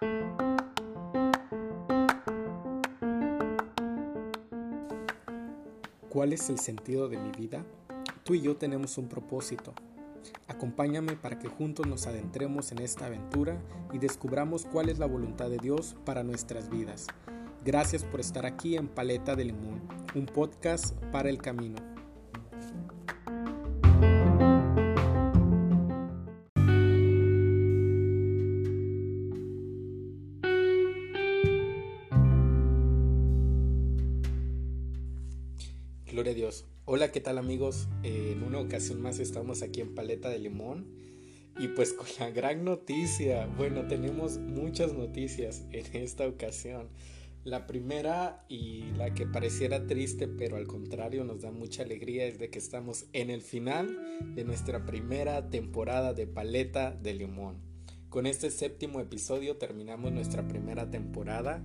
¿Cuál 0.00 0.16
es 6.32 6.48
el 6.48 6.58
sentido 6.58 7.10
de 7.10 7.18
mi 7.18 7.30
vida? 7.32 7.66
Tú 8.24 8.32
y 8.34 8.40
yo 8.40 8.56
tenemos 8.56 8.96
un 8.96 9.08
propósito. 9.08 9.74
Acompáñame 10.48 11.16
para 11.16 11.38
que 11.38 11.48
juntos 11.48 11.86
nos 11.86 12.06
adentremos 12.06 12.72
en 12.72 12.78
esta 12.78 13.04
aventura 13.06 13.60
y 13.92 13.98
descubramos 13.98 14.64
cuál 14.64 14.88
es 14.88 14.98
la 14.98 15.04
voluntad 15.04 15.50
de 15.50 15.58
Dios 15.58 15.96
para 16.06 16.22
nuestras 16.22 16.70
vidas. 16.70 17.06
Gracias 17.62 18.02
por 18.02 18.20
estar 18.20 18.46
aquí 18.46 18.76
en 18.76 18.88
Paleta 18.88 19.36
de 19.36 19.44
Limón, 19.44 19.82
un 20.14 20.24
podcast 20.24 20.96
para 21.12 21.28
el 21.28 21.42
camino. 21.42 21.89
Eh, 38.02 38.32
en 38.32 38.42
una 38.42 38.58
ocasión 38.58 39.00
más 39.00 39.18
estamos 39.18 39.62
aquí 39.62 39.80
en 39.80 39.94
Paleta 39.94 40.28
de 40.28 40.38
Limón 40.38 40.86
y 41.58 41.68
pues 41.68 41.92
con 41.92 42.06
la 42.18 42.30
gran 42.30 42.64
noticia. 42.64 43.46
Bueno, 43.46 43.86
tenemos 43.86 44.38
muchas 44.38 44.92
noticias 44.94 45.64
en 45.72 46.02
esta 46.02 46.26
ocasión. 46.26 46.88
La 47.44 47.66
primera 47.66 48.44
y 48.48 48.84
la 48.96 49.14
que 49.14 49.26
pareciera 49.26 49.86
triste, 49.86 50.28
pero 50.28 50.56
al 50.56 50.66
contrario 50.66 51.24
nos 51.24 51.40
da 51.40 51.50
mucha 51.50 51.82
alegría, 51.82 52.26
es 52.26 52.38
de 52.38 52.50
que 52.50 52.58
estamos 52.58 53.06
en 53.12 53.30
el 53.30 53.40
final 53.40 53.98
de 54.34 54.44
nuestra 54.44 54.84
primera 54.84 55.48
temporada 55.48 56.12
de 56.12 56.26
Paleta 56.26 56.90
de 56.90 57.14
Limón. 57.14 57.62
Con 58.10 58.26
este 58.26 58.50
séptimo 58.50 59.00
episodio 59.00 59.56
terminamos 59.56 60.12
nuestra 60.12 60.48
primera 60.48 60.90
temporada. 60.90 61.64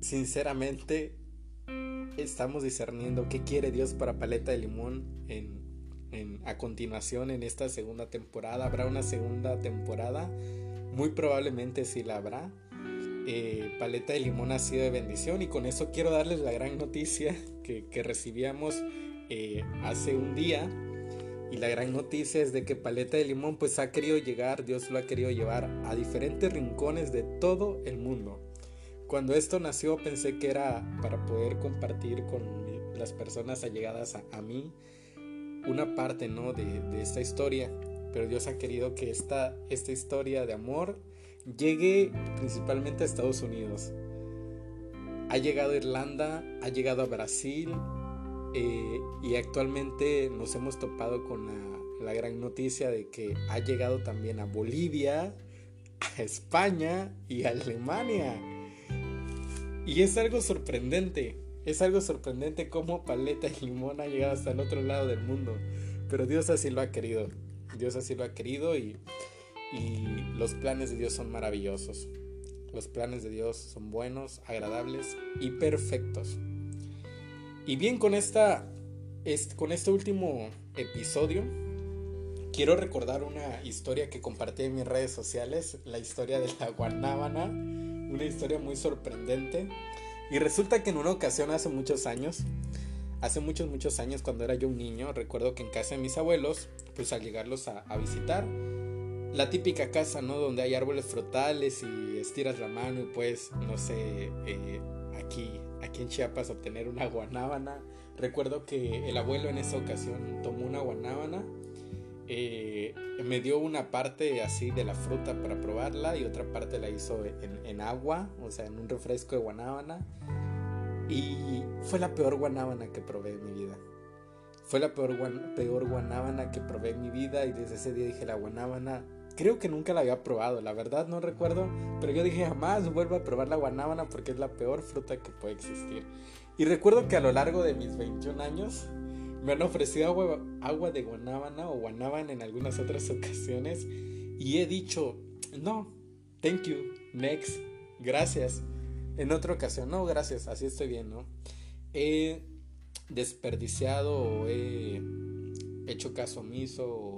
Sinceramente, 0.00 1.16
estamos 2.16 2.62
discerniendo 2.62 3.28
qué 3.28 3.42
quiere 3.42 3.70
Dios 3.70 3.94
para 3.94 4.18
Paleta 4.18 4.52
de 4.52 4.58
Limón 4.58 5.04
en, 5.28 5.64
a 6.44 6.56
continuación 6.58 7.30
en 7.30 7.42
esta 7.42 7.68
segunda 7.68 8.08
temporada. 8.08 8.66
Habrá 8.66 8.86
una 8.86 9.02
segunda 9.02 9.58
temporada, 9.58 10.30
muy 10.94 11.10
probablemente 11.10 11.84
sí 11.84 12.02
la 12.02 12.16
habrá. 12.16 12.52
Eh, 13.26 13.76
Paleta 13.78 14.12
de 14.12 14.20
Limón 14.20 14.52
ha 14.52 14.58
sido 14.58 14.82
de 14.82 14.90
bendición 14.90 15.42
y 15.42 15.48
con 15.48 15.66
eso 15.66 15.90
quiero 15.92 16.10
darles 16.10 16.40
la 16.40 16.52
gran 16.52 16.78
noticia 16.78 17.34
que, 17.62 18.02
recibíamos 18.02 18.82
eh, 19.28 19.62
hace 19.82 20.14
un 20.14 20.34
día. 20.34 20.70
Y 21.50 21.56
la 21.56 21.68
gran 21.68 21.92
noticia 21.92 22.42
es 22.42 22.52
de 22.52 22.64
que 22.64 22.74
Paleta 22.76 23.16
de 23.16 23.24
Limón 23.24 23.56
pues 23.56 23.78
ha 23.78 23.92
querido 23.92 24.18
llegar, 24.18 24.64
Dios 24.64 24.90
lo 24.90 24.98
ha 24.98 25.06
querido 25.06 25.30
llevar 25.30 25.64
a 25.84 25.94
diferentes 25.94 26.52
rincones 26.52 27.12
de 27.12 27.22
todo 27.22 27.80
el 27.84 27.96
mundo. 27.96 28.43
Cuando 29.06 29.34
esto 29.34 29.60
nació 29.60 29.96
pensé 29.96 30.38
que 30.38 30.48
era 30.48 30.82
para 31.02 31.24
poder 31.26 31.58
compartir 31.58 32.24
con 32.24 32.42
las 32.96 33.12
personas 33.12 33.64
allegadas 33.64 34.14
a, 34.14 34.42
mí 34.42 34.72
una 35.66 35.94
parte 35.94 36.28
¿no? 36.28 36.52
de, 36.52 37.00
esta 37.00 37.20
historia, 37.20 37.70
pero 38.12 38.26
Dios 38.26 38.46
ha 38.46 38.56
querido 38.58 38.94
que 38.94 39.10
esta, 39.10 39.56
esta 39.68 39.92
historia 39.92 40.46
de 40.46 40.52
amor 40.54 40.98
llegue 41.44 42.12
principalmente 42.36 43.02
a 43.02 43.06
Estados 43.06 43.42
Unidos. 43.42 43.92
Ha 45.28 45.38
llegado 45.38 45.72
a 45.72 45.76
Irlanda, 45.76 46.44
ha 46.62 46.68
llegado 46.68 47.02
a 47.02 47.06
Brasil 47.06 47.74
eh, 48.54 49.00
y 49.22 49.36
actualmente 49.36 50.30
nos 50.30 50.54
hemos 50.54 50.78
topado 50.78 51.24
con 51.24 51.46
la, 51.46 52.04
la 52.04 52.14
gran 52.14 52.40
noticia 52.40 52.90
de 52.90 53.08
que 53.08 53.34
ha 53.50 53.58
llegado 53.58 54.02
también 54.02 54.40
a 54.40 54.44
Bolivia, 54.44 55.34
a 56.16 56.22
España 56.22 57.14
y 57.28 57.44
a 57.44 57.50
Alemania. 57.50 58.53
Y 59.86 60.02
es 60.02 60.16
algo 60.16 60.40
sorprendente, 60.40 61.36
es 61.66 61.82
algo 61.82 62.00
sorprendente 62.00 62.68
cómo 62.70 63.04
Paleta 63.04 63.48
y 63.48 63.66
Limón 63.66 64.00
ha 64.00 64.06
llegado 64.06 64.32
hasta 64.32 64.52
el 64.52 64.60
otro 64.60 64.82
lado 64.82 65.06
del 65.06 65.20
mundo. 65.20 65.56
Pero 66.08 66.26
Dios 66.26 66.48
así 66.48 66.70
lo 66.70 66.80
ha 66.80 66.90
querido, 66.90 67.28
Dios 67.76 67.94
así 67.96 68.14
lo 68.14 68.24
ha 68.24 68.32
querido 68.32 68.76
y, 68.76 68.96
y 69.72 70.06
los 70.38 70.54
planes 70.54 70.90
de 70.90 70.96
Dios 70.96 71.12
son 71.12 71.30
maravillosos. 71.30 72.08
Los 72.72 72.88
planes 72.88 73.22
de 73.22 73.30
Dios 73.30 73.56
son 73.56 73.90
buenos, 73.90 74.40
agradables 74.46 75.16
y 75.40 75.50
perfectos. 75.50 76.38
Y 77.66 77.76
bien, 77.76 77.98
con, 77.98 78.14
esta, 78.14 78.66
con 79.56 79.72
este 79.72 79.90
último 79.90 80.50
episodio, 80.76 81.44
quiero 82.52 82.76
recordar 82.76 83.22
una 83.22 83.62
historia 83.62 84.10
que 84.10 84.20
compartí 84.20 84.64
en 84.64 84.74
mis 84.74 84.86
redes 84.86 85.12
sociales, 85.12 85.78
la 85.84 85.98
historia 85.98 86.40
de 86.40 86.48
la 86.58 86.70
guanábana 86.70 87.50
una 88.14 88.24
historia 88.24 88.58
muy 88.58 88.76
sorprendente. 88.76 89.68
Y 90.30 90.38
resulta 90.38 90.82
que 90.82 90.90
en 90.90 90.96
una 90.96 91.10
ocasión 91.10 91.50
hace 91.50 91.68
muchos 91.68 92.06
años, 92.06 92.44
hace 93.20 93.40
muchos, 93.40 93.68
muchos 93.68 94.00
años 94.00 94.22
cuando 94.22 94.44
era 94.44 94.54
yo 94.54 94.68
un 94.68 94.78
niño, 94.78 95.12
recuerdo 95.12 95.54
que 95.54 95.62
en 95.62 95.70
casa 95.70 95.96
de 95.96 96.00
mis 96.00 96.16
abuelos, 96.16 96.68
pues 96.96 97.12
al 97.12 97.22
llegarlos 97.22 97.68
a, 97.68 97.84
visitar, 97.98 98.46
la 98.46 99.50
típica 99.50 99.90
casa, 99.90 100.22
¿no? 100.22 100.38
Donde 100.38 100.62
hay 100.62 100.74
árboles 100.74 101.04
frutales 101.04 101.82
y 101.82 102.18
estiras 102.18 102.58
la 102.58 102.68
mano 102.68 103.00
y 103.00 103.04
pues, 103.04 103.50
no 103.66 103.76
sé, 103.76 104.30
eh, 104.46 104.80
aquí, 105.18 105.60
aquí 105.82 106.02
en 106.02 106.08
Chiapas 106.08 106.50
obtener 106.50 106.88
una 106.88 107.06
guanábana. 107.06 107.80
Recuerdo 108.16 108.64
que 108.64 109.08
el 109.08 109.16
abuelo 109.16 109.48
en 109.48 109.58
esa 109.58 109.76
ocasión 109.76 110.40
tomó 110.42 110.64
una 110.66 110.78
guanábana 110.78 111.44
eh, 112.28 112.94
me 113.24 113.40
dio 113.40 113.58
una 113.58 113.90
parte 113.90 114.42
así 114.42 114.70
de 114.70 114.84
la 114.84 114.94
fruta 114.94 115.40
para 115.40 115.60
probarla 115.60 116.16
y 116.16 116.24
otra 116.24 116.44
parte 116.44 116.78
la 116.78 116.88
hizo 116.88 117.22
en, 117.24 117.80
agua, 117.80 118.28
o 118.42 118.50
sea, 118.50 118.66
en 118.66 118.78
un 118.78 118.88
refresco 118.88 119.36
de 119.36 119.42
guanábana. 119.42 120.06
Y 121.08 121.62
fue 121.82 121.98
la 121.98 122.14
peor 122.14 122.36
guanábana 122.36 122.86
que 122.88 123.00
probé 123.00 123.30
en 123.30 123.44
mi 123.44 123.52
vida. 123.52 123.76
Fue 124.64 124.80
la 124.80 124.94
peor, 124.94 125.54
peor 125.54 125.88
guanábana 125.88 126.50
que 126.50 126.60
probé 126.60 126.90
en 126.90 127.02
mi 127.02 127.10
vida 127.10 127.44
y 127.44 127.52
desde 127.52 127.74
ese 127.74 127.92
día 127.92 128.06
dije 128.06 128.24
la 128.24 128.34
guanábana, 128.34 129.04
creo 129.36 129.58
que 129.58 129.68
nunca 129.68 129.92
la 129.92 130.00
había 130.00 130.24
probado, 130.24 130.62
la 130.62 130.72
verdad 130.72 131.06
no 131.06 131.20
recuerdo, 131.20 131.68
pero 132.00 132.12
yo 132.12 132.22
dije 132.22 132.46
jamás 132.46 132.92
vuelvo 132.92 133.16
a 133.16 133.24
probar 133.24 133.48
la 133.48 133.56
guanábana 133.56 134.08
porque 134.08 134.30
es 134.30 134.38
la 134.38 134.48
peor 134.48 134.80
fruta 134.80 135.18
que 135.18 135.30
puede 135.30 135.54
existir. 135.54 136.06
Y 136.56 136.64
recuerdo 136.64 137.08
que 137.08 137.16
a 137.16 137.20
lo 137.20 137.32
largo 137.32 137.62
de 137.62 137.74
mis 137.74 137.96
21 137.96 138.42
años 138.42 138.88
me 139.44 139.52
han 139.52 139.62
ofrecido 139.62 140.08
agua, 140.62 140.90
de 140.90 141.02
guanábana 141.02 141.68
o 141.68 141.78
guanábana 141.78 142.32
en 142.32 142.42
algunas 142.42 142.78
otras 142.78 143.10
ocasiones 143.10 143.86
y 144.38 144.58
he 144.58 144.66
dicho, 144.66 145.16
no, 145.60 145.92
thank 146.40 146.62
you, 146.62 146.76
next, 147.12 147.58
gracias. 148.00 148.62
En 149.18 149.30
otra 149.32 149.52
ocasión, 149.52 149.90
no, 149.90 150.04
gracias, 150.06 150.48
así 150.48 150.66
estoy 150.66 150.88
bien, 150.88 151.10
¿no? 151.10 151.26
He 151.92 152.42
desperdiciado 153.10 154.16
o 154.16 154.48
he 154.48 155.02
hecho 155.86 156.14
caso 156.14 156.40
omiso 156.40 157.13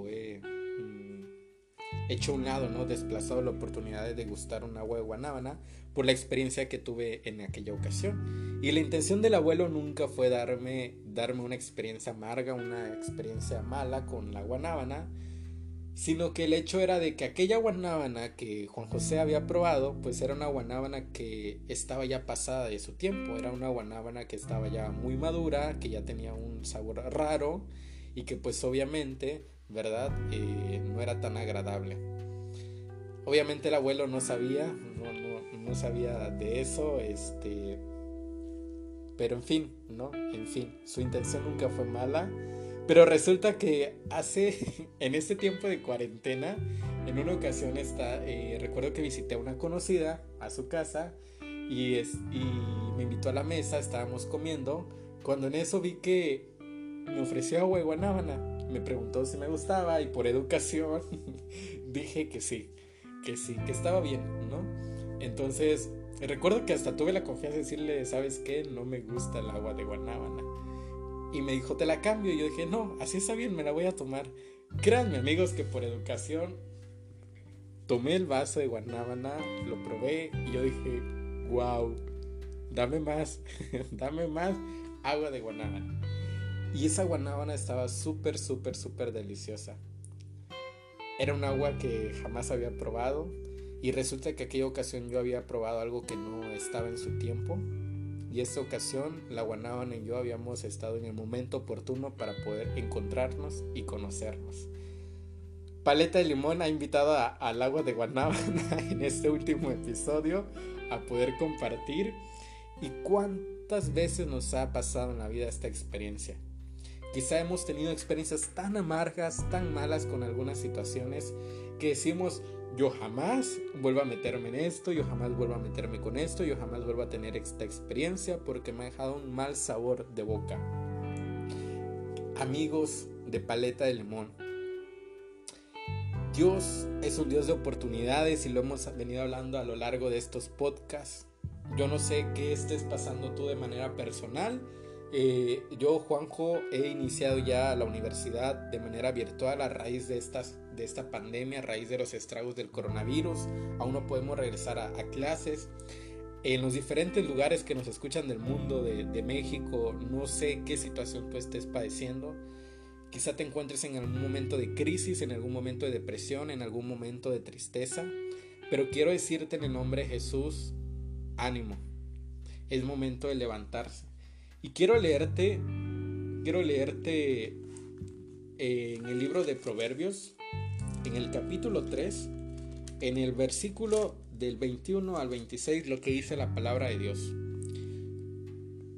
hecho 2.09 2.33
un 2.33 2.45
lado, 2.45 2.69
¿no? 2.69 2.85
Desplazado 2.85 3.41
la 3.41 3.51
oportunidad 3.51 4.05
de 4.05 4.13
degustar 4.13 4.63
un 4.63 4.77
agua 4.77 4.97
de 4.97 5.03
guanábana 5.03 5.59
por 5.93 6.05
la 6.05 6.11
experiencia 6.11 6.69
que 6.69 6.77
tuve 6.77 7.27
en 7.27 7.41
aquella 7.41 7.73
ocasión. 7.73 8.59
Y 8.61 8.71
la 8.71 8.79
intención 8.79 9.21
del 9.21 9.35
abuelo 9.35 9.69
nunca 9.69 10.07
fue 10.07 10.29
darme, 10.29 10.95
darme 11.05 11.41
una 11.41 11.55
experiencia 11.55 12.13
amarga, 12.13 12.53
una 12.53 12.93
experiencia 12.93 13.61
mala 13.61 14.05
con 14.05 14.33
la 14.33 14.41
guanábana, 14.41 15.07
sino 15.93 16.33
que 16.33 16.45
el 16.45 16.53
hecho 16.53 16.79
era 16.79 16.99
de 16.99 17.15
que 17.15 17.25
aquella 17.25 17.57
guanábana 17.57 18.35
que 18.35 18.67
Juan 18.67 18.87
José 18.87 19.19
había 19.19 19.47
probado, 19.47 19.99
pues 20.01 20.21
era 20.21 20.35
una 20.35 20.45
guanábana 20.45 21.11
que 21.11 21.61
estaba 21.67 22.05
ya 22.05 22.25
pasada 22.25 22.69
de 22.69 22.77
su 22.77 22.93
tiempo, 22.93 23.35
era 23.35 23.51
una 23.51 23.69
guanábana 23.69 24.27
que 24.27 24.35
estaba 24.35 24.67
ya 24.67 24.91
muy 24.91 25.17
madura, 25.17 25.79
que 25.79 25.89
ya 25.89 26.05
tenía 26.05 26.33
un 26.33 26.65
sabor 26.65 26.97
raro 27.11 27.65
y 28.13 28.23
que 28.23 28.37
pues 28.37 28.63
obviamente 28.63 29.47
¿verdad? 29.69 30.11
Eh, 30.31 30.81
no 30.83 31.01
era 31.01 31.19
tan 31.19 31.37
agradable. 31.37 31.97
Obviamente 33.25 33.67
el 33.67 33.73
abuelo 33.73 34.07
no 34.07 34.21
sabía, 34.21 34.65
no, 34.65 35.75
sabía 35.75 36.29
de 36.29 36.61
eso, 36.61 36.99
este, 36.99 37.77
pero 39.17 39.35
en 39.35 39.43
fin, 39.43 39.73
¿no? 39.89 40.11
En 40.13 40.47
fin, 40.47 40.79
su 40.85 41.01
intención 41.01 41.43
nunca 41.43 41.67
fue 41.67 41.83
mala. 41.83 42.29
Pero 42.87 43.05
resulta 43.05 43.57
que 43.57 43.95
hace, 44.09 44.87
en 44.99 45.13
este 45.13 45.35
tiempo 45.35 45.67
de 45.67 45.81
cuarentena, 45.81 46.55
en 47.05 47.19
una 47.19 47.33
ocasión 47.33 47.75
está, 47.77 48.25
eh, 48.25 48.57
recuerdo 48.61 48.93
que 48.93 49.01
visité 49.01 49.35
a 49.35 49.37
una 49.37 49.57
conocida 49.57 50.23
a 50.39 50.49
su 50.49 50.69
casa 50.69 51.13
y, 51.69 51.95
es, 51.95 52.13
y 52.31 52.45
me 52.95 53.03
invitó 53.03 53.29
a 53.29 53.33
la 53.33 53.43
mesa, 53.43 53.77
estábamos 53.77 54.25
comiendo, 54.25 54.87
cuando 55.21 55.47
en 55.47 55.55
eso 55.55 55.81
vi 55.81 55.95
que 55.95 56.56
me 57.07 57.21
ofreció 57.21 57.59
agua 57.59 57.79
de 57.79 57.83
guanábana 57.83 58.57
me 58.69 58.81
preguntó 58.81 59.25
si 59.25 59.37
me 59.37 59.47
gustaba 59.47 60.01
y 60.01 60.07
por 60.07 60.27
educación 60.27 61.01
dije 61.87 62.29
que 62.29 62.41
sí, 62.41 62.71
que 63.23 63.37
sí, 63.37 63.55
que 63.65 63.71
estaba 63.71 64.01
bien, 64.01 64.21
¿no? 64.49 64.61
Entonces, 65.19 65.89
recuerdo 66.21 66.65
que 66.65 66.73
hasta 66.73 66.95
tuve 66.95 67.13
la 67.13 67.23
confianza 67.23 67.57
de 67.57 67.63
decirle, 67.63 68.05
¿sabes 68.05 68.39
qué? 68.39 68.63
No 68.63 68.85
me 68.85 68.99
gusta 68.99 69.39
el 69.39 69.49
agua 69.49 69.73
de 69.73 69.83
guanábana. 69.83 70.43
Y 71.33 71.41
me 71.41 71.53
dijo, 71.53 71.75
te 71.75 71.85
la 71.85 72.01
cambio. 72.01 72.33
Y 72.33 72.39
yo 72.39 72.45
dije, 72.45 72.65
no, 72.65 72.95
así 73.01 73.17
está 73.17 73.33
bien, 73.33 73.55
me 73.55 73.63
la 73.63 73.71
voy 73.71 73.85
a 73.85 73.95
tomar. 73.95 74.27
Créanme 74.81 75.17
amigos 75.17 75.53
que 75.53 75.63
por 75.63 75.83
educación 75.83 76.55
tomé 77.87 78.15
el 78.15 78.25
vaso 78.25 78.59
de 78.59 78.67
guanábana, 78.67 79.33
lo 79.65 79.81
probé 79.81 80.29
y 80.45 80.51
yo 80.51 80.61
dije, 80.61 81.01
wow, 81.49 81.95
dame 82.69 82.99
más, 82.99 83.39
dame 83.91 84.27
más 84.27 84.55
agua 85.03 85.31
de 85.31 85.39
guanábana. 85.39 85.96
Y 86.77 86.85
esa 86.85 87.03
guanábana 87.05 87.55
estaba 87.55 87.87
súper, 87.87 88.37
súper, 88.37 88.75
súper 88.75 89.11
deliciosa. 89.11 89.77
Era 91.17 91.33
un 91.33 91.43
agua 91.43 91.79
que 91.79 92.13
jamás 92.21 92.51
había 92.51 92.69
probado 92.69 93.31
y 93.81 93.91
resulta 93.91 94.35
que 94.35 94.43
aquella 94.43 94.67
ocasión 94.67 95.09
yo 95.09 95.17
había 95.17 95.47
probado 95.47 95.79
algo 95.79 96.03
que 96.03 96.15
no 96.15 96.43
estaba 96.51 96.87
en 96.87 96.99
su 96.99 97.17
tiempo. 97.17 97.57
Y 98.31 98.41
esta 98.41 98.61
ocasión 98.61 99.23
la 99.31 99.41
guanábana 99.41 99.95
y 99.95 100.05
yo 100.05 100.17
habíamos 100.17 100.63
estado 100.65 100.97
en 100.97 101.05
el 101.05 101.13
momento 101.13 101.57
oportuno 101.57 102.15
para 102.15 102.35
poder 102.45 102.77
encontrarnos 102.77 103.63
y 103.73 103.81
conocernos. 103.81 104.69
Paleta 105.83 106.19
de 106.19 106.25
Limón 106.25 106.61
ha 106.61 106.67
invitado 106.67 107.17
al 107.39 107.61
agua 107.63 107.81
de 107.81 107.93
guanábana 107.93 108.77
en 108.91 109.01
este 109.01 109.31
último 109.31 109.71
episodio 109.71 110.45
a 110.91 110.99
poder 110.99 111.39
compartir. 111.39 112.13
¿Y 112.83 112.89
cuántas 113.01 113.95
veces 113.95 114.27
nos 114.27 114.53
ha 114.53 114.71
pasado 114.71 115.11
en 115.13 115.17
la 115.17 115.27
vida 115.27 115.49
esta 115.49 115.67
experiencia? 115.67 116.37
Quizá 117.17 117.39
hemos 117.39 117.65
tenido 117.65 117.89
experiencias 117.89 118.51
tan 118.53 118.77
amargas, 118.77 119.43
tan 119.49 119.73
malas 119.73 120.05
con 120.05 120.21
algunas 120.21 120.59
situaciones 120.59 121.33
que 121.79 121.87
decimos, 121.87 122.43
yo 122.75 122.91
jamás 122.91 123.57
vuelvo 123.81 124.01
a 124.01 124.05
meterme 124.05 124.49
en 124.49 124.55
esto, 124.55 124.91
yo 124.91 125.03
jamás 125.03 125.35
vuelvo 125.35 125.55
a 125.55 125.57
meterme 125.57 125.99
con 125.99 126.15
esto, 126.15 126.43
yo 126.43 126.55
jamás 126.57 126.85
vuelvo 126.85 127.01
a 127.01 127.09
tener 127.09 127.35
esta 127.35 127.63
experiencia 127.63 128.37
porque 128.37 128.71
me 128.71 128.83
ha 128.83 128.91
dejado 128.91 129.15
un 129.15 129.33
mal 129.33 129.55
sabor 129.55 130.07
de 130.13 130.21
boca. 130.21 130.59
Amigos 132.39 133.07
de 133.25 133.39
paleta 133.39 133.85
de 133.85 133.95
limón, 133.95 134.29
Dios 136.35 136.85
es 137.01 137.17
un 137.17 137.29
Dios 137.29 137.47
de 137.47 137.53
oportunidades 137.53 138.45
y 138.45 138.49
lo 138.49 138.59
hemos 138.59 138.95
venido 138.95 139.23
hablando 139.23 139.57
a 139.57 139.63
lo 139.63 139.75
largo 139.75 140.11
de 140.11 140.19
estos 140.19 140.49
podcasts. 140.49 141.25
Yo 141.79 141.87
no 141.87 141.97
sé 141.97 142.27
qué 142.35 142.53
estés 142.53 142.83
pasando 142.83 143.31
tú 143.31 143.47
de 143.47 143.55
manera 143.55 143.95
personal. 143.95 144.61
Eh, 145.13 145.63
yo, 145.79 145.99
Juanjo, 145.99 146.59
he 146.71 146.87
iniciado 146.87 147.39
ya 147.39 147.75
la 147.75 147.85
universidad 147.85 148.55
de 148.55 148.79
manera 148.79 149.11
virtual 149.11 149.61
a 149.61 149.69
raíz 149.69 150.07
de, 150.07 150.17
estas, 150.17 150.57
de 150.75 150.83
esta 150.83 151.09
pandemia, 151.09 151.59
a 151.59 151.61
raíz 151.61 151.89
de 151.89 151.97
los 151.97 152.13
estragos 152.13 152.55
del 152.55 152.69
coronavirus. 152.69 153.47
Aún 153.79 153.93
no 153.93 154.05
podemos 154.05 154.37
regresar 154.37 154.79
a, 154.79 154.91
clases. 155.11 155.69
En 156.43 156.61
los 156.61 156.73
diferentes 156.73 157.25
lugares 157.25 157.63
que 157.63 157.75
nos 157.75 157.87
escuchan 157.87 158.27
del 158.27 158.39
mundo, 158.39 158.83
de, 158.83 159.05
de 159.05 159.23
México, 159.23 159.93
no 160.09 160.27
sé 160.27 160.61
qué 160.65 160.77
situación 160.77 161.29
tú 161.29 161.37
estés 161.37 161.65
padeciendo. 161.65 162.35
Quizá 163.09 163.35
te 163.35 163.43
encuentres 163.45 163.83
en 163.85 163.95
algún 163.97 164.21
momento 164.21 164.57
de 164.57 164.73
crisis, 164.73 165.21
en 165.21 165.31
algún 165.31 165.53
momento 165.53 165.85
de 165.85 165.93
depresión, 165.93 166.51
en 166.51 166.61
algún 166.61 166.87
momento 166.87 167.31
de 167.31 167.39
tristeza. 167.39 168.05
Pero 168.69 168.89
quiero 168.89 169.11
decirte 169.11 169.55
en 169.55 169.63
el 169.63 169.73
nombre 169.73 170.03
de 170.03 170.09
Jesús, 170.09 170.73
ánimo. 171.37 171.77
Es 172.69 172.83
momento 172.83 173.29
de 173.29 173.35
levantarse. 173.35 174.06
Y 174.67 174.71
quiero 174.71 174.99
leerte, 174.99 175.61
quiero 176.43 176.61
leerte 176.61 177.55
en 178.57 179.05
el 179.05 179.17
libro 179.17 179.45
de 179.45 179.55
Proverbios, 179.55 180.35
en 181.05 181.15
el 181.15 181.31
capítulo 181.31 181.85
3, 181.85 182.27
en 182.99 183.17
el 183.17 183.31
versículo 183.31 184.17
del 184.37 184.57
21 184.57 185.15
al 185.15 185.29
26, 185.29 185.87
lo 185.87 186.01
que 186.01 186.11
dice 186.11 186.35
la 186.35 186.53
palabra 186.53 186.89
de 186.89 186.99
Dios. 186.99 187.33